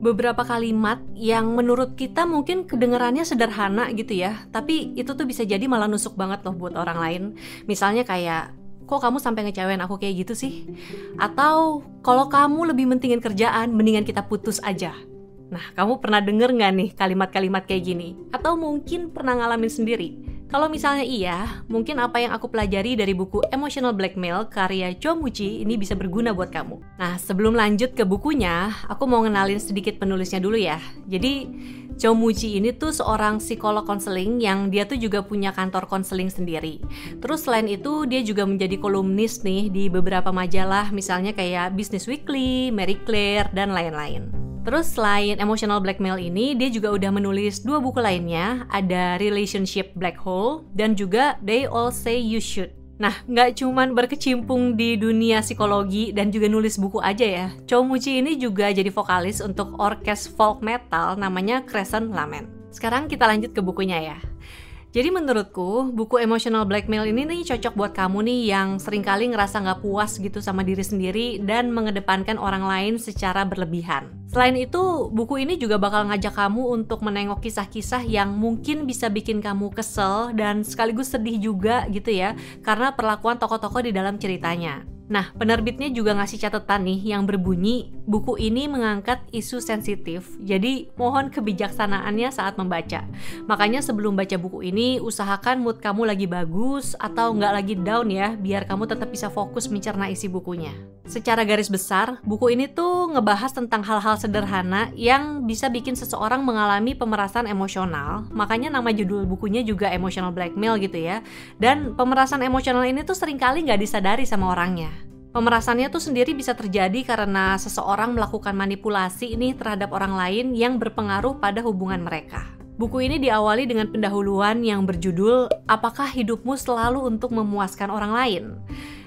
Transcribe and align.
beberapa 0.00 0.42
kalimat 0.48 0.98
yang 1.12 1.52
menurut 1.52 1.94
kita 1.94 2.24
mungkin 2.24 2.64
kedengarannya 2.64 3.22
sederhana 3.22 3.92
gitu 3.92 4.16
ya, 4.16 4.48
tapi 4.48 4.96
itu 4.96 5.12
tuh 5.12 5.28
bisa 5.28 5.44
jadi 5.44 5.62
malah 5.68 5.86
nusuk 5.86 6.16
banget 6.16 6.40
loh 6.42 6.56
buat 6.56 6.72
orang 6.72 6.98
lain. 6.98 7.22
Misalnya 7.68 8.08
kayak, 8.08 8.56
kok 8.88 9.00
kamu 9.04 9.20
sampai 9.20 9.46
ngecewain 9.46 9.84
aku 9.84 10.00
kayak 10.00 10.24
gitu 10.26 10.32
sih? 10.32 10.66
Atau 11.20 11.84
kalau 12.00 12.32
kamu 12.32 12.72
lebih 12.72 12.88
mentingin 12.88 13.20
kerjaan, 13.20 13.76
mendingan 13.76 14.08
kita 14.08 14.24
putus 14.24 14.58
aja. 14.64 14.96
Nah, 15.50 15.64
kamu 15.76 16.00
pernah 16.00 16.22
denger 16.24 16.54
nggak 16.56 16.72
nih 16.74 16.88
kalimat-kalimat 16.96 17.68
kayak 17.68 17.82
gini? 17.84 18.16
Atau 18.32 18.56
mungkin 18.56 19.12
pernah 19.12 19.36
ngalamin 19.36 19.68
sendiri? 19.70 20.29
Kalau 20.50 20.66
misalnya 20.66 21.06
iya, 21.06 21.62
mungkin 21.70 22.02
apa 22.02 22.18
yang 22.18 22.34
aku 22.34 22.50
pelajari 22.50 22.98
dari 22.98 23.14
buku 23.14 23.38
Emotional 23.54 23.94
Blackmail 23.94 24.50
karya 24.50 24.90
Cho 24.98 25.14
Muji 25.14 25.62
ini 25.62 25.78
bisa 25.78 25.94
berguna 25.94 26.34
buat 26.34 26.50
kamu. 26.50 26.98
Nah, 26.98 27.22
sebelum 27.22 27.54
lanjut 27.54 27.94
ke 27.94 28.02
bukunya, 28.02 28.74
aku 28.90 29.06
mau 29.06 29.22
ngenalin 29.22 29.62
sedikit 29.62 30.02
penulisnya 30.02 30.42
dulu 30.42 30.58
ya. 30.58 30.82
Jadi, 31.06 31.46
Cho 32.02 32.18
Muji 32.18 32.58
ini 32.58 32.74
tuh 32.74 32.90
seorang 32.90 33.38
psikolog 33.38 33.86
konseling 33.86 34.42
yang 34.42 34.74
dia 34.74 34.90
tuh 34.90 34.98
juga 34.98 35.22
punya 35.22 35.54
kantor 35.54 35.86
konseling 35.86 36.34
sendiri. 36.34 36.82
Terus 37.22 37.46
selain 37.46 37.70
itu 37.70 38.10
dia 38.10 38.18
juga 38.26 38.42
menjadi 38.42 38.74
kolumnis 38.74 39.46
nih 39.46 39.70
di 39.70 39.86
beberapa 39.86 40.34
majalah 40.34 40.90
misalnya 40.90 41.30
kayak 41.30 41.78
Business 41.78 42.10
Weekly, 42.10 42.74
Marie 42.74 42.98
Claire, 43.06 43.54
dan 43.54 43.70
lain-lain. 43.70 44.39
Terus 44.60 44.92
selain 44.92 45.40
emotional 45.40 45.80
blackmail 45.80 46.20
ini, 46.20 46.52
dia 46.52 46.68
juga 46.68 46.92
udah 46.92 47.08
menulis 47.08 47.64
dua 47.64 47.80
buku 47.80 47.96
lainnya, 47.96 48.68
ada 48.68 49.16
Relationship 49.16 49.96
Black 49.96 50.20
Hole 50.20 50.68
dan 50.76 50.92
juga 50.92 51.40
They 51.40 51.64
All 51.64 51.88
Say 51.88 52.20
You 52.20 52.44
Should. 52.44 52.76
Nah, 53.00 53.16
nggak 53.24 53.64
cuman 53.64 53.96
berkecimpung 53.96 54.76
di 54.76 55.00
dunia 55.00 55.40
psikologi 55.40 56.12
dan 56.12 56.28
juga 56.28 56.52
nulis 56.52 56.76
buku 56.76 57.00
aja 57.00 57.24
ya. 57.24 57.46
Chow 57.64 57.80
Muji 57.80 58.20
ini 58.20 58.36
juga 58.36 58.68
jadi 58.68 58.92
vokalis 58.92 59.40
untuk 59.40 59.72
orkes 59.80 60.28
folk 60.28 60.60
metal 60.60 61.16
namanya 61.16 61.64
Crescent 61.64 62.12
Lament. 62.12 62.44
Sekarang 62.68 63.08
kita 63.08 63.24
lanjut 63.24 63.56
ke 63.56 63.64
bukunya 63.64 64.12
ya. 64.12 64.29
Jadi 64.90 65.06
menurutku, 65.14 65.94
buku 65.94 66.18
Emotional 66.18 66.66
Blackmail 66.66 67.06
ini 67.14 67.22
nih 67.22 67.46
cocok 67.46 67.78
buat 67.78 67.92
kamu 67.94 68.26
nih 68.26 68.40
yang 68.50 68.68
sering 68.82 69.06
kali 69.06 69.30
ngerasa 69.30 69.62
nggak 69.62 69.86
puas 69.86 70.18
gitu 70.18 70.42
sama 70.42 70.66
diri 70.66 70.82
sendiri 70.82 71.38
dan 71.38 71.70
mengedepankan 71.70 72.34
orang 72.34 72.66
lain 72.66 72.98
secara 72.98 73.46
berlebihan. 73.46 74.10
Selain 74.34 74.58
itu, 74.58 75.06
buku 75.14 75.46
ini 75.46 75.54
juga 75.62 75.78
bakal 75.78 76.10
ngajak 76.10 76.34
kamu 76.34 76.74
untuk 76.74 77.06
menengok 77.06 77.38
kisah-kisah 77.38 78.02
yang 78.02 78.34
mungkin 78.34 78.82
bisa 78.82 79.06
bikin 79.06 79.38
kamu 79.38 79.70
kesel 79.70 80.34
dan 80.34 80.66
sekaligus 80.66 81.14
sedih 81.14 81.38
juga 81.38 81.86
gitu 81.86 82.10
ya, 82.10 82.34
karena 82.66 82.90
perlakuan 82.90 83.38
tokoh-tokoh 83.38 83.86
di 83.86 83.94
dalam 83.94 84.18
ceritanya. 84.18 84.82
Nah, 85.10 85.34
penerbitnya 85.34 85.90
juga 85.90 86.14
ngasih 86.14 86.38
catatan 86.38 86.86
nih 86.86 87.12
yang 87.12 87.26
berbunyi, 87.26 87.90
buku 88.06 88.38
ini 88.38 88.70
mengangkat 88.70 89.18
isu 89.34 89.58
sensitif, 89.58 90.38
jadi 90.38 90.86
mohon 90.94 91.34
kebijaksanaannya 91.34 92.30
saat 92.30 92.54
membaca. 92.54 93.02
Makanya 93.50 93.82
sebelum 93.82 94.14
baca 94.14 94.38
buku 94.38 94.70
ini, 94.70 95.02
usahakan 95.02 95.66
mood 95.66 95.82
kamu 95.82 96.06
lagi 96.06 96.30
bagus 96.30 96.94
atau 96.94 97.34
nggak 97.34 97.52
lagi 97.58 97.74
down 97.74 98.06
ya, 98.06 98.38
biar 98.38 98.70
kamu 98.70 98.86
tetap 98.86 99.10
bisa 99.10 99.26
fokus 99.26 99.66
mencerna 99.66 100.06
isi 100.06 100.30
bukunya. 100.30 100.70
Secara 101.10 101.42
garis 101.42 101.66
besar, 101.66 102.22
buku 102.22 102.54
ini 102.54 102.70
tuh 102.70 103.10
ngebahas 103.10 103.50
tentang 103.50 103.82
hal-hal 103.82 104.14
sederhana 104.14 104.94
yang 104.94 105.42
bisa 105.42 105.66
bikin 105.66 105.98
seseorang 105.98 106.46
mengalami 106.46 106.94
pemerasan 106.94 107.50
emosional. 107.50 108.30
Makanya 108.30 108.70
nama 108.70 108.94
judul 108.94 109.26
bukunya 109.26 109.66
juga 109.66 109.90
emotional 109.90 110.30
blackmail 110.30 110.78
gitu 110.78 111.02
ya. 111.02 111.18
Dan 111.58 111.98
pemerasan 111.98 112.46
emosional 112.46 112.86
ini 112.86 113.02
tuh 113.02 113.18
sering 113.18 113.42
kali 113.42 113.66
nggak 113.66 113.82
disadari 113.82 114.22
sama 114.22 114.54
orangnya. 114.54 114.99
Pemerasannya 115.30 115.94
tuh 115.94 116.02
sendiri 116.02 116.34
bisa 116.34 116.58
terjadi 116.58 117.06
karena 117.06 117.54
seseorang 117.54 118.18
melakukan 118.18 118.50
manipulasi 118.50 119.38
ini 119.38 119.54
terhadap 119.54 119.94
orang 119.94 120.18
lain 120.18 120.58
yang 120.58 120.74
berpengaruh 120.82 121.38
pada 121.38 121.62
hubungan 121.62 122.02
mereka. 122.02 122.50
Buku 122.74 123.06
ini 123.06 123.22
diawali 123.22 123.68
dengan 123.70 123.86
pendahuluan 123.94 124.58
yang 124.66 124.82
berjudul 124.82 125.46
"Apakah 125.70 126.10
hidupmu 126.10 126.58
selalu 126.58 127.06
untuk 127.06 127.30
memuaskan 127.30 127.94
orang 127.94 128.10
lain?" 128.10 128.44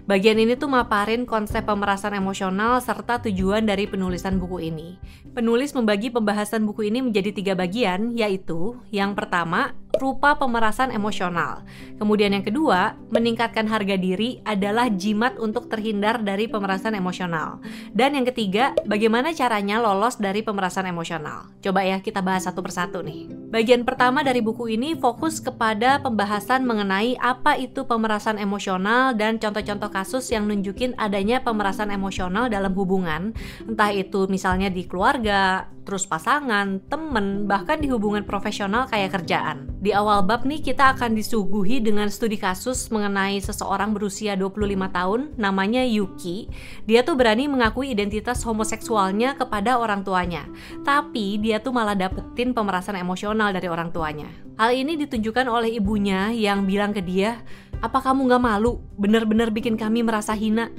Bagian 0.07 0.39
ini 0.39 0.56
tuh 0.56 0.72
maparin 0.72 1.28
konsep 1.28 1.67
pemerasan 1.67 2.16
emosional 2.16 2.79
serta 2.79 3.23
tujuan 3.23 3.67
dari 3.67 3.84
penulisan 3.88 4.40
buku 4.40 4.67
ini. 4.67 5.00
Penulis 5.35 5.75
membagi 5.75 6.11
pembahasan 6.11 6.63
buku 6.63 6.88
ini 6.88 7.03
menjadi 7.03 7.35
tiga 7.35 7.53
bagian, 7.55 8.16
yaitu 8.16 8.79
yang 8.95 9.11
pertama, 9.11 9.75
rupa 10.03 10.36
pemerasan 10.36 10.91
emosional. 10.91 11.64
Kemudian 11.96 12.36
yang 12.36 12.44
kedua, 12.44 13.00
meningkatkan 13.08 13.72
harga 13.72 13.96
diri 13.96 14.44
adalah 14.44 14.91
jimat 14.91 15.40
untuk 15.40 15.72
terhindar 15.72 16.19
dari 16.19 16.52
pemerasan 16.52 16.91
emosional. 17.00 17.64
Dan 17.96 18.19
yang 18.19 18.28
ketiga, 18.28 18.75
bagaimana 18.84 19.31
caranya 19.31 19.80
lolos 19.80 20.19
dari 20.19 20.44
pemerasan 20.44 20.91
emosional. 20.91 21.47
Coba 21.64 21.88
ya 21.88 22.03
kita 22.03 22.19
bahas 22.19 22.44
satu 22.44 22.59
persatu 22.59 23.00
nih. 23.00 23.31
Bagian 23.53 23.88
pertama 23.88 24.25
dari 24.25 24.44
buku 24.44 24.75
ini 24.75 25.00
fokus 25.00 25.40
kepada 25.40 26.03
pembahasan 26.03 26.68
mengenai 26.68 27.16
apa 27.24 27.56
itu 27.56 27.88
pemerasan 27.88 28.41
emosional 28.41 29.16
dan 29.16 29.40
contoh-contoh 29.40 29.94
kasus 29.94 30.28
yang 30.34 30.50
nunjukin 30.50 30.97
adanya 31.00 31.40
pemerasan 31.40 31.94
emosional 31.94 32.50
dalam 32.50 32.74
hubungan, 32.74 33.31
entah 33.64 33.94
itu 33.94 34.25
misalnya 34.28 34.74
di 34.74 34.84
keluarga, 34.90 35.70
terus 35.84 36.08
pasangan, 36.08 36.80
temen, 36.88 37.48
bahkan 37.48 37.80
di 37.80 37.92
hubungan 37.92 38.24
profesional 38.24 38.88
kayak 38.88 39.20
kerjaan. 39.20 39.72
Di 39.84 39.92
awal 39.92 40.24
bab 40.24 40.48
nih 40.48 40.64
kita 40.64 40.96
akan 40.96 41.16
disuguhi 41.16 41.84
dengan 41.84 42.08
studi 42.08 42.40
kasus 42.40 42.88
mengenai 42.88 43.40
seseorang 43.44 43.92
berusia 43.92 44.40
25 44.40 44.64
tahun 44.90 45.22
namanya 45.36 45.84
Yuki. 45.84 46.48
Dia 46.88 47.04
tuh 47.04 47.20
berani 47.20 47.52
mengakui 47.52 47.92
identitas 47.92 48.42
homoseksualnya 48.48 49.36
kepada 49.36 49.76
orang 49.76 50.08
tuanya. 50.08 50.48
Tapi 50.88 51.38
dia 51.44 51.60
tuh 51.60 51.76
malah 51.76 51.96
dapetin 51.96 52.56
pemerasan 52.56 52.96
emosional 52.96 53.52
dari 53.52 53.68
orang 53.68 53.92
tuanya. 53.92 54.32
Hal 54.56 54.72
ini 54.72 54.96
ditunjukkan 54.96 55.52
oleh 55.52 55.76
ibunya 55.76 56.32
yang 56.32 56.64
bilang 56.64 56.96
ke 56.96 57.04
dia, 57.04 57.44
apa 57.84 58.00
kamu 58.00 58.32
gak 58.32 58.44
malu? 58.44 58.80
Bener-bener 58.96 59.52
bikin 59.52 59.76
kami 59.76 60.08
merasa 60.08 60.32
hina. 60.32 60.72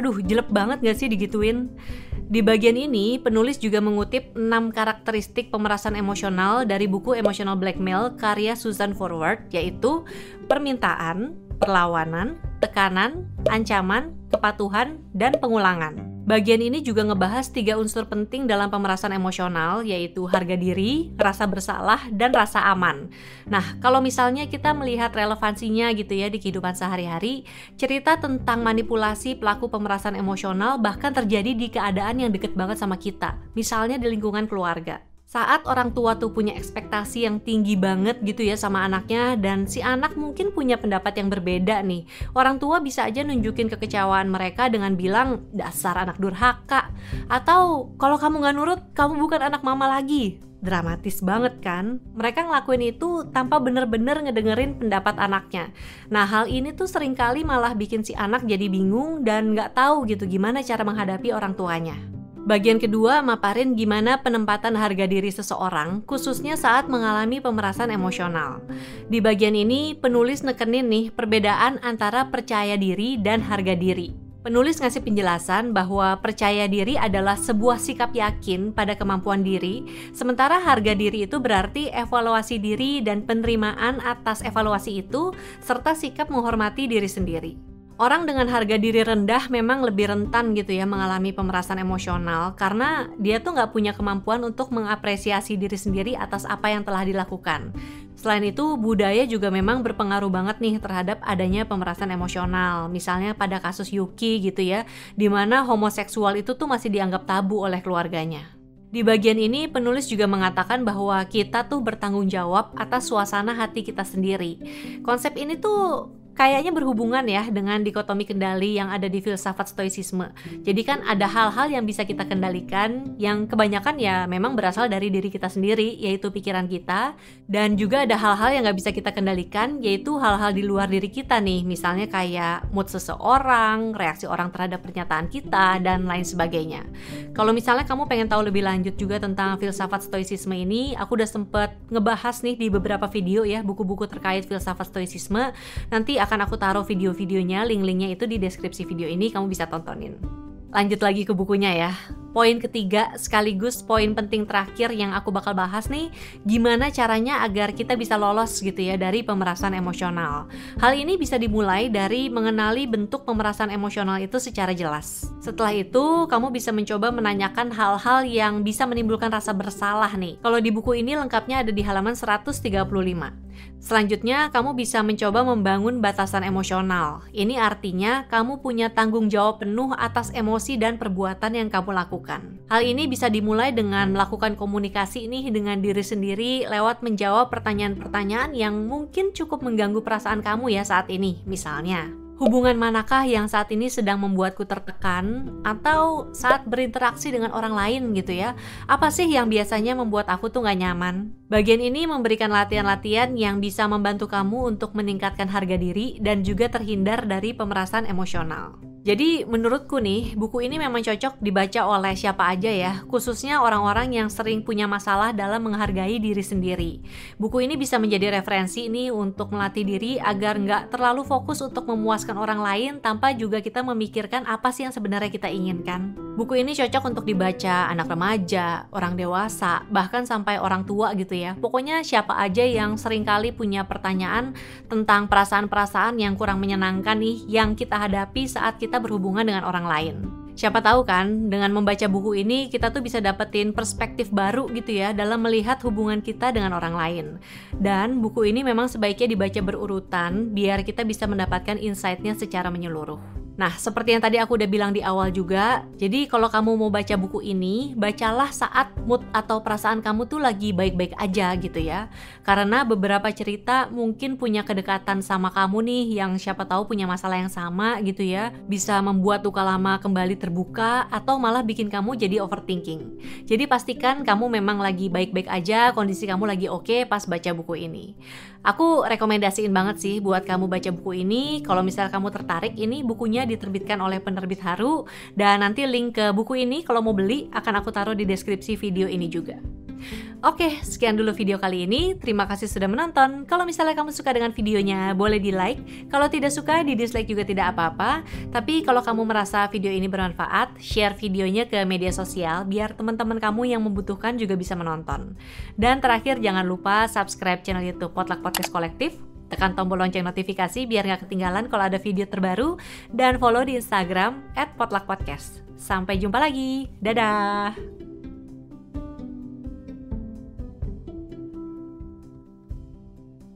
Aduh, 0.00 0.16
jelek 0.24 0.48
banget 0.48 0.80
gak 0.80 0.96
sih 0.96 1.12
digituin? 1.12 1.68
Di 2.32 2.40
bagian 2.40 2.72
ini, 2.72 3.20
penulis 3.20 3.60
juga 3.60 3.84
mengutip 3.84 4.32
6 4.32 4.72
karakteristik 4.72 5.52
pemerasan 5.52 5.92
emosional 5.92 6.64
dari 6.64 6.88
buku 6.88 7.12
Emotional 7.12 7.60
Blackmail 7.60 8.16
karya 8.16 8.56
Susan 8.56 8.96
Forward, 8.96 9.52
yaitu 9.52 10.08
permintaan, 10.48 11.36
perlawanan, 11.60 12.40
tekanan, 12.64 13.28
ancaman, 13.52 14.16
kepatuhan, 14.32 15.04
dan 15.12 15.36
pengulangan. 15.36 16.09
Bagian 16.20 16.60
ini 16.60 16.84
juga 16.84 17.02
ngebahas 17.02 17.48
tiga 17.50 17.80
unsur 17.80 18.06
penting 18.06 18.46
dalam 18.46 18.68
pemerasan 18.70 19.10
emosional, 19.10 19.82
yaitu 19.82 20.28
harga 20.30 20.54
diri, 20.54 21.10
rasa 21.16 21.48
bersalah, 21.48 22.06
dan 22.12 22.30
rasa 22.30 22.70
aman. 22.70 23.10
Nah, 23.50 23.80
kalau 23.82 23.98
misalnya 23.98 24.46
kita 24.46 24.70
melihat 24.76 25.10
relevansinya 25.10 25.90
gitu 25.96 26.14
ya 26.14 26.30
di 26.30 26.38
kehidupan 26.38 26.78
sehari-hari, 26.78 27.48
cerita 27.74 28.20
tentang 28.20 28.62
manipulasi 28.62 29.40
pelaku 29.40 29.72
pemerasan 29.72 30.14
emosional 30.14 30.78
bahkan 30.78 31.10
terjadi 31.10 31.56
di 31.56 31.66
keadaan 31.72 32.22
yang 32.22 32.30
deket 32.30 32.54
banget 32.54 32.78
sama 32.78 32.94
kita, 33.00 33.40
misalnya 33.58 33.98
di 33.98 34.06
lingkungan 34.06 34.46
keluarga 34.46 35.09
saat 35.30 35.62
orang 35.70 35.94
tua 35.94 36.18
tuh 36.18 36.34
punya 36.34 36.58
ekspektasi 36.58 37.22
yang 37.22 37.38
tinggi 37.38 37.78
banget 37.78 38.18
gitu 38.26 38.42
ya 38.42 38.58
sama 38.58 38.82
anaknya 38.82 39.38
dan 39.38 39.62
si 39.70 39.78
anak 39.78 40.18
mungkin 40.18 40.50
punya 40.50 40.74
pendapat 40.74 41.22
yang 41.22 41.30
berbeda 41.30 41.86
nih. 41.86 42.02
Orang 42.34 42.58
tua 42.58 42.82
bisa 42.82 43.06
aja 43.06 43.22
nunjukin 43.22 43.70
kekecewaan 43.70 44.26
mereka 44.26 44.66
dengan 44.66 44.98
bilang 44.98 45.46
dasar 45.54 46.02
anak 46.02 46.18
durhaka 46.18 46.90
atau 47.30 47.94
kalau 47.94 48.18
kamu 48.18 48.42
nggak 48.42 48.56
nurut 48.58 48.80
kamu 48.90 49.22
bukan 49.22 49.54
anak 49.54 49.62
mama 49.62 49.86
lagi. 49.86 50.42
Dramatis 50.66 51.22
banget 51.22 51.62
kan? 51.62 52.02
Mereka 52.18 52.50
ngelakuin 52.50 52.90
itu 52.90 53.22
tanpa 53.30 53.62
bener-bener 53.62 54.18
ngedengerin 54.26 54.82
pendapat 54.82 55.14
anaknya. 55.14 55.70
Nah 56.10 56.26
hal 56.26 56.50
ini 56.50 56.74
tuh 56.74 56.90
sering 56.90 57.14
kali 57.14 57.46
malah 57.46 57.78
bikin 57.78 58.02
si 58.02 58.18
anak 58.18 58.42
jadi 58.42 58.66
bingung 58.66 59.22
dan 59.22 59.54
nggak 59.54 59.78
tahu 59.78 60.10
gitu 60.10 60.26
gimana 60.26 60.58
cara 60.66 60.82
menghadapi 60.82 61.30
orang 61.30 61.54
tuanya. 61.54 62.19
Bagian 62.40 62.80
kedua 62.80 63.20
maparin 63.20 63.76
gimana 63.76 64.24
penempatan 64.24 64.72
harga 64.72 65.04
diri 65.04 65.28
seseorang 65.28 66.00
khususnya 66.08 66.56
saat 66.56 66.88
mengalami 66.88 67.36
pemerasan 67.36 67.92
emosional. 67.92 68.64
Di 69.12 69.20
bagian 69.20 69.52
ini 69.52 69.92
penulis 69.92 70.40
nekenin 70.40 70.88
nih 70.88 71.12
perbedaan 71.12 71.76
antara 71.84 72.32
percaya 72.32 72.80
diri 72.80 73.20
dan 73.20 73.44
harga 73.44 73.76
diri. 73.76 74.30
Penulis 74.40 74.80
ngasih 74.80 75.04
penjelasan 75.04 75.76
bahwa 75.76 76.16
percaya 76.16 76.64
diri 76.64 76.96
adalah 76.96 77.36
sebuah 77.36 77.76
sikap 77.76 78.16
yakin 78.16 78.72
pada 78.72 78.96
kemampuan 78.96 79.44
diri, 79.44 79.84
sementara 80.16 80.56
harga 80.64 80.96
diri 80.96 81.28
itu 81.28 81.36
berarti 81.36 81.92
evaluasi 81.92 82.56
diri 82.56 83.04
dan 83.04 83.28
penerimaan 83.28 84.00
atas 84.00 84.40
evaluasi 84.40 85.04
itu, 85.04 85.36
serta 85.60 85.92
sikap 85.92 86.32
menghormati 86.32 86.88
diri 86.88 87.04
sendiri. 87.04 87.69
Orang 88.00 88.24
dengan 88.24 88.48
harga 88.48 88.80
diri 88.80 89.04
rendah 89.04 89.52
memang 89.52 89.84
lebih 89.84 90.08
rentan 90.08 90.56
gitu 90.56 90.72
ya 90.72 90.88
mengalami 90.88 91.36
pemerasan 91.36 91.76
emosional 91.84 92.56
karena 92.56 93.12
dia 93.20 93.44
tuh 93.44 93.52
nggak 93.52 93.76
punya 93.76 93.92
kemampuan 93.92 94.40
untuk 94.40 94.72
mengapresiasi 94.72 95.60
diri 95.60 95.76
sendiri 95.76 96.16
atas 96.16 96.48
apa 96.48 96.72
yang 96.72 96.80
telah 96.80 97.04
dilakukan. 97.04 97.76
Selain 98.16 98.40
itu, 98.40 98.80
budaya 98.80 99.28
juga 99.28 99.52
memang 99.52 99.84
berpengaruh 99.84 100.32
banget 100.32 100.64
nih 100.64 100.80
terhadap 100.80 101.20
adanya 101.20 101.68
pemerasan 101.68 102.08
emosional. 102.08 102.88
Misalnya 102.88 103.36
pada 103.36 103.60
kasus 103.60 103.92
Yuki 103.92 104.48
gitu 104.48 104.64
ya, 104.64 104.88
di 105.12 105.28
mana 105.28 105.60
homoseksual 105.68 106.40
itu 106.40 106.56
tuh 106.56 106.72
masih 106.72 106.88
dianggap 106.88 107.28
tabu 107.28 107.60
oleh 107.60 107.84
keluarganya. 107.84 108.48
Di 108.90 109.04
bagian 109.04 109.36
ini, 109.36 109.68
penulis 109.68 110.08
juga 110.08 110.24
mengatakan 110.24 110.88
bahwa 110.88 111.20
kita 111.28 111.68
tuh 111.68 111.84
bertanggung 111.84 112.32
jawab 112.32 112.72
atas 112.80 113.12
suasana 113.12 113.52
hati 113.52 113.84
kita 113.84 114.08
sendiri. 114.08 114.56
Konsep 115.04 115.36
ini 115.36 115.60
tuh 115.60 116.10
kayaknya 116.40 116.72
berhubungan 116.72 117.20
ya 117.28 117.44
dengan 117.52 117.84
dikotomi 117.84 118.24
kendali 118.24 118.80
yang 118.80 118.88
ada 118.88 119.12
di 119.12 119.20
filsafat 119.20 119.76
stoicisme. 119.76 120.24
Jadi 120.64 120.80
kan 120.88 121.04
ada 121.04 121.28
hal-hal 121.28 121.68
yang 121.68 121.84
bisa 121.84 122.08
kita 122.08 122.24
kendalikan 122.24 123.12
yang 123.20 123.44
kebanyakan 123.44 124.00
ya 124.00 124.24
memang 124.24 124.56
berasal 124.56 124.88
dari 124.88 125.12
diri 125.12 125.28
kita 125.28 125.52
sendiri, 125.52 126.00
yaitu 126.00 126.32
pikiran 126.32 126.64
kita. 126.64 127.12
Dan 127.44 127.76
juga 127.76 128.08
ada 128.08 128.16
hal-hal 128.16 128.56
yang 128.56 128.62
nggak 128.64 128.78
bisa 128.80 128.90
kita 128.96 129.12
kendalikan, 129.12 129.84
yaitu 129.84 130.16
hal-hal 130.16 130.56
di 130.56 130.64
luar 130.64 130.88
diri 130.88 131.12
kita 131.12 131.36
nih. 131.44 131.60
Misalnya 131.68 132.08
kayak 132.08 132.72
mood 132.72 132.88
seseorang, 132.88 133.92
reaksi 133.92 134.24
orang 134.24 134.48
terhadap 134.48 134.80
pernyataan 134.80 135.28
kita, 135.28 135.76
dan 135.84 136.08
lain 136.08 136.24
sebagainya. 136.24 136.88
Kalau 137.36 137.52
misalnya 137.52 137.84
kamu 137.84 138.08
pengen 138.08 138.32
tahu 138.32 138.48
lebih 138.48 138.64
lanjut 138.64 138.96
juga 138.96 139.20
tentang 139.20 139.60
filsafat 139.60 140.08
stoicisme 140.08 140.56
ini, 140.56 140.96
aku 140.96 141.20
udah 141.20 141.28
sempet 141.28 141.76
ngebahas 141.92 142.40
nih 142.40 142.56
di 142.56 142.66
beberapa 142.72 143.04
video 143.12 143.44
ya, 143.44 143.60
buku-buku 143.60 144.08
terkait 144.08 144.48
filsafat 144.48 144.88
stoicisme. 144.88 145.52
Nanti 145.92 146.16
akan 146.16 146.29
aku 146.38 146.54
taruh 146.54 146.86
video-videonya, 146.86 147.66
link-linknya 147.66 148.14
itu 148.14 148.30
di 148.30 148.38
deskripsi 148.38 148.86
video 148.86 149.10
ini, 149.10 149.34
kamu 149.34 149.50
bisa 149.50 149.66
tontonin. 149.66 150.14
Lanjut 150.70 151.02
lagi 151.02 151.26
ke 151.26 151.34
bukunya 151.34 151.74
ya. 151.74 151.90
Poin 152.30 152.62
ketiga 152.62 153.10
sekaligus 153.18 153.82
poin 153.82 154.14
penting 154.14 154.46
terakhir 154.46 154.94
yang 154.94 155.10
aku 155.10 155.34
bakal 155.34 155.50
bahas 155.50 155.90
nih, 155.90 156.14
gimana 156.46 156.86
caranya 156.94 157.42
agar 157.42 157.74
kita 157.74 157.98
bisa 157.98 158.14
lolos 158.14 158.62
gitu 158.62 158.78
ya 158.78 158.94
dari 158.94 159.26
pemerasan 159.26 159.74
emosional. 159.74 160.46
Hal 160.78 160.94
ini 160.94 161.18
bisa 161.18 161.34
dimulai 161.42 161.90
dari 161.90 162.30
mengenali 162.30 162.86
bentuk 162.86 163.26
pemerasan 163.26 163.74
emosional 163.74 164.22
itu 164.22 164.38
secara 164.38 164.70
jelas. 164.70 165.26
Setelah 165.42 165.74
itu, 165.74 166.30
kamu 166.30 166.54
bisa 166.54 166.70
mencoba 166.70 167.10
menanyakan 167.10 167.74
hal-hal 167.74 168.22
yang 168.22 168.62
bisa 168.62 168.86
menimbulkan 168.86 169.34
rasa 169.34 169.50
bersalah 169.50 170.14
nih. 170.14 170.38
Kalau 170.38 170.62
di 170.62 170.70
buku 170.70 171.02
ini 171.02 171.18
lengkapnya 171.18 171.66
ada 171.66 171.74
di 171.74 171.82
halaman 171.82 172.14
135. 172.14 173.50
Selanjutnya, 173.80 174.52
kamu 174.52 174.76
bisa 174.76 175.00
mencoba 175.00 175.40
membangun 175.40 176.04
batasan 176.04 176.44
emosional. 176.44 177.24
Ini 177.32 177.56
artinya 177.56 178.28
kamu 178.28 178.60
punya 178.60 178.92
tanggung 178.92 179.32
jawab 179.32 179.64
penuh 179.64 179.96
atas 179.96 180.28
emosi 180.36 180.76
dan 180.76 181.00
perbuatan 181.00 181.56
yang 181.56 181.72
kamu 181.72 181.96
lakukan. 181.96 182.19
Hal 182.70 182.86
ini 182.86 183.10
bisa 183.10 183.26
dimulai 183.26 183.74
dengan 183.74 184.14
melakukan 184.14 184.54
komunikasi 184.54 185.26
ini 185.26 185.48
dengan 185.50 185.82
diri 185.82 186.04
sendiri 186.04 186.68
lewat 186.70 187.02
menjawab 187.02 187.50
pertanyaan-pertanyaan 187.50 188.54
yang 188.54 188.86
mungkin 188.86 189.34
cukup 189.34 189.64
mengganggu 189.64 190.04
perasaan 190.04 190.44
kamu 190.44 190.74
ya 190.76 190.86
saat 190.86 191.10
ini. 191.10 191.42
Misalnya, 191.48 192.12
hubungan 192.40 192.72
manakah 192.80 193.28
yang 193.28 193.52
saat 193.52 193.68
ini 193.68 193.92
sedang 193.92 194.24
membuatku 194.24 194.64
tertekan 194.64 195.52
atau 195.60 196.32
saat 196.32 196.64
berinteraksi 196.64 197.28
dengan 197.28 197.52
orang 197.52 197.76
lain 197.76 198.16
gitu 198.16 198.32
ya? 198.32 198.56
Apa 198.88 199.12
sih 199.12 199.28
yang 199.28 199.52
biasanya 199.52 199.92
membuat 199.92 200.32
aku 200.32 200.48
tuh 200.48 200.64
gak 200.64 200.80
nyaman? 200.80 201.36
Bagian 201.52 201.84
ini 201.84 202.08
memberikan 202.08 202.48
latihan-latihan 202.48 203.36
yang 203.36 203.60
bisa 203.60 203.84
membantu 203.84 204.32
kamu 204.32 204.72
untuk 204.72 204.96
meningkatkan 204.96 205.52
harga 205.52 205.76
diri 205.76 206.16
dan 206.24 206.40
juga 206.40 206.72
terhindar 206.72 207.28
dari 207.28 207.52
pemerasan 207.52 208.08
emosional 208.08 208.89
jadi 209.00 209.48
menurutku 209.48 209.96
nih, 209.96 210.36
buku 210.36 210.68
ini 210.68 210.76
memang 210.76 211.00
cocok 211.00 211.40
dibaca 211.40 211.88
oleh 211.88 212.12
siapa 212.12 212.52
aja 212.52 212.68
ya, 212.68 212.92
khususnya 213.08 213.64
orang-orang 213.64 214.12
yang 214.12 214.28
sering 214.28 214.60
punya 214.60 214.84
masalah 214.84 215.32
dalam 215.32 215.64
menghargai 215.64 216.20
diri 216.20 216.44
sendiri. 216.44 217.00
Buku 217.40 217.64
ini 217.64 217.80
bisa 217.80 217.96
menjadi 217.96 218.28
referensi 218.28 218.92
nih 218.92 219.08
untuk 219.08 219.56
melatih 219.56 219.88
diri 219.88 220.12
agar 220.20 220.60
nggak 220.60 220.82
terlalu 220.92 221.24
fokus 221.24 221.64
untuk 221.64 221.88
memuaskan 221.88 222.36
orang 222.36 222.60
lain 222.60 222.92
tanpa 223.00 223.32
juga 223.32 223.64
kita 223.64 223.80
memikirkan 223.80 224.44
apa 224.44 224.68
sih 224.68 224.84
yang 224.84 224.92
sebenarnya 224.92 225.32
kita 225.32 225.48
inginkan. 225.48 226.12
Buku 226.36 226.60
ini 226.60 226.76
cocok 226.76 227.12
untuk 227.12 227.24
dibaca 227.24 227.88
anak 227.88 228.08
remaja, 228.08 228.88
orang 228.92 229.16
dewasa, 229.16 229.80
bahkan 229.88 230.28
sampai 230.28 230.60
orang 230.60 230.84
tua 230.84 231.16
gitu 231.16 231.36
ya. 231.36 231.56
Pokoknya 231.56 232.04
siapa 232.04 232.36
aja 232.36 232.68
yang 232.68 233.00
sering 233.00 233.24
kali 233.24 233.48
punya 233.52 233.88
pertanyaan 233.88 234.52
tentang 234.88 235.24
perasaan-perasaan 235.24 236.20
yang 236.20 236.36
kurang 236.36 236.60
menyenangkan 236.60 237.16
nih 237.16 237.44
yang 237.48 237.72
kita 237.72 237.96
hadapi 237.96 238.44
saat 238.44 238.80
kita 238.80 238.89
kita 238.90 238.98
berhubungan 238.98 239.46
dengan 239.46 239.62
orang 239.62 239.86
lain. 239.86 240.16
Siapa 240.58 240.82
tahu 240.82 241.06
kan, 241.06 241.46
dengan 241.46 241.70
membaca 241.70 242.10
buku 242.10 242.42
ini 242.42 242.66
kita 242.66 242.90
tuh 242.90 243.00
bisa 243.06 243.22
dapetin 243.22 243.70
perspektif 243.70 244.34
baru 244.34 244.66
gitu 244.74 244.98
ya 244.98 245.14
dalam 245.14 245.46
melihat 245.46 245.78
hubungan 245.86 246.18
kita 246.18 246.50
dengan 246.50 246.74
orang 246.74 246.98
lain. 246.98 247.26
Dan 247.78 248.18
buku 248.18 248.50
ini 248.50 248.66
memang 248.66 248.90
sebaiknya 248.90 249.30
dibaca 249.30 249.62
berurutan 249.62 250.50
biar 250.50 250.82
kita 250.82 251.06
bisa 251.06 251.30
mendapatkan 251.30 251.78
insight-nya 251.78 252.34
secara 252.34 252.66
menyeluruh. 252.66 253.39
Nah, 253.60 253.76
seperti 253.76 254.16
yang 254.16 254.24
tadi 254.24 254.40
aku 254.40 254.56
udah 254.56 254.64
bilang 254.64 254.96
di 254.96 255.04
awal 255.04 255.28
juga, 255.28 255.84
jadi 256.00 256.24
kalau 256.24 256.48
kamu 256.48 256.80
mau 256.80 256.88
baca 256.88 257.12
buku 257.20 257.44
ini, 257.44 257.92
bacalah 257.92 258.48
saat 258.56 258.88
mood 259.04 259.20
atau 259.36 259.60
perasaan 259.60 260.00
kamu 260.00 260.24
tuh 260.32 260.40
lagi 260.40 260.72
baik-baik 260.72 261.12
aja 261.20 261.52
gitu 261.60 261.76
ya. 261.76 262.08
Karena 262.40 262.88
beberapa 262.88 263.28
cerita 263.28 263.92
mungkin 263.92 264.40
punya 264.40 264.64
kedekatan 264.64 265.20
sama 265.20 265.52
kamu 265.52 265.76
nih 265.84 266.24
yang 266.24 266.40
siapa 266.40 266.64
tahu 266.64 266.88
punya 266.88 267.04
masalah 267.04 267.36
yang 267.36 267.52
sama 267.52 268.00
gitu 268.00 268.24
ya, 268.24 268.48
bisa 268.64 268.96
membuat 269.04 269.44
luka 269.44 269.60
lama 269.60 270.00
kembali 270.00 270.40
terbuka 270.40 271.04
atau 271.12 271.36
malah 271.36 271.60
bikin 271.60 271.92
kamu 271.92 272.16
jadi 272.16 272.40
overthinking. 272.40 273.20
Jadi 273.44 273.68
pastikan 273.68 274.24
kamu 274.24 274.56
memang 274.56 274.80
lagi 274.80 275.12
baik-baik 275.12 275.52
aja, 275.52 275.92
kondisi 275.92 276.24
kamu 276.24 276.48
lagi 276.48 276.64
oke 276.72 276.88
okay 276.88 277.00
pas 277.04 277.28
baca 277.28 277.52
buku 277.52 277.76
ini. 277.76 278.16
Aku 278.60 279.08
rekomendasiin 279.08 279.72
banget 279.72 280.04
sih 280.04 280.16
buat 280.20 280.44
kamu 280.44 280.68
baca 280.68 280.92
buku 280.92 281.24
ini. 281.24 281.64
Kalau 281.64 281.80
misal 281.80 282.12
kamu 282.12 282.28
tertarik, 282.28 282.76
ini 282.76 283.00
bukunya 283.00 283.48
diterbitkan 283.50 283.98
oleh 283.98 284.22
penerbit 284.22 284.62
Haru. 284.62 285.04
Dan 285.34 285.66
nanti 285.66 285.82
link 285.84 286.16
ke 286.16 286.30
buku 286.30 286.62
ini 286.62 286.86
kalau 286.86 287.02
mau 287.02 287.12
beli 287.12 287.50
akan 287.50 287.82
aku 287.82 287.90
taruh 287.90 288.14
di 288.14 288.22
deskripsi 288.22 288.78
video 288.78 289.10
ini 289.10 289.26
juga. 289.26 289.58
Oke, 290.40 290.80
sekian 290.80 291.12
dulu 291.12 291.36
video 291.36 291.60
kali 291.60 291.84
ini. 291.84 292.16
Terima 292.16 292.48
kasih 292.48 292.64
sudah 292.64 292.88
menonton. 292.88 293.44
Kalau 293.44 293.68
misalnya 293.68 293.92
kamu 293.92 294.08
suka 294.16 294.32
dengan 294.32 294.56
videonya, 294.56 295.12
boleh 295.12 295.36
di 295.36 295.52
like. 295.52 296.08
Kalau 296.08 296.32
tidak 296.32 296.48
suka, 296.56 296.80
di 296.80 296.96
dislike 296.96 297.28
juga 297.28 297.44
tidak 297.44 297.76
apa-apa. 297.76 298.24
Tapi 298.48 298.80
kalau 298.80 299.04
kamu 299.04 299.28
merasa 299.28 299.68
video 299.68 299.92
ini 299.92 300.08
bermanfaat, 300.08 300.80
share 300.80 301.12
videonya 301.12 301.68
ke 301.68 301.84
media 301.84 302.08
sosial 302.08 302.64
biar 302.64 302.96
teman-teman 302.96 303.36
kamu 303.36 303.76
yang 303.76 303.84
membutuhkan 303.84 304.40
juga 304.40 304.56
bisa 304.56 304.72
menonton. 304.72 305.36
Dan 305.76 306.00
terakhir, 306.00 306.40
jangan 306.40 306.64
lupa 306.64 307.04
subscribe 307.04 307.60
channel 307.60 307.84
YouTube 307.84 308.16
Potluck 308.16 308.40
Podcast 308.40 308.72
Kolektif. 308.72 309.29
Tekan 309.50 309.74
tombol 309.74 309.98
lonceng 309.98 310.22
notifikasi 310.22 310.86
biar 310.86 311.04
nggak 311.04 311.26
ketinggalan 311.26 311.66
kalau 311.66 311.90
ada 311.90 311.98
video 311.98 312.24
terbaru. 312.24 312.78
Dan 313.10 313.42
follow 313.42 313.66
di 313.66 313.76
Instagram 313.76 314.40
at 314.54 314.72
Potluck 314.78 315.04
Podcast. 315.10 315.66
Sampai 315.74 316.22
jumpa 316.22 316.38
lagi. 316.38 316.86
Dadah! 317.02 318.19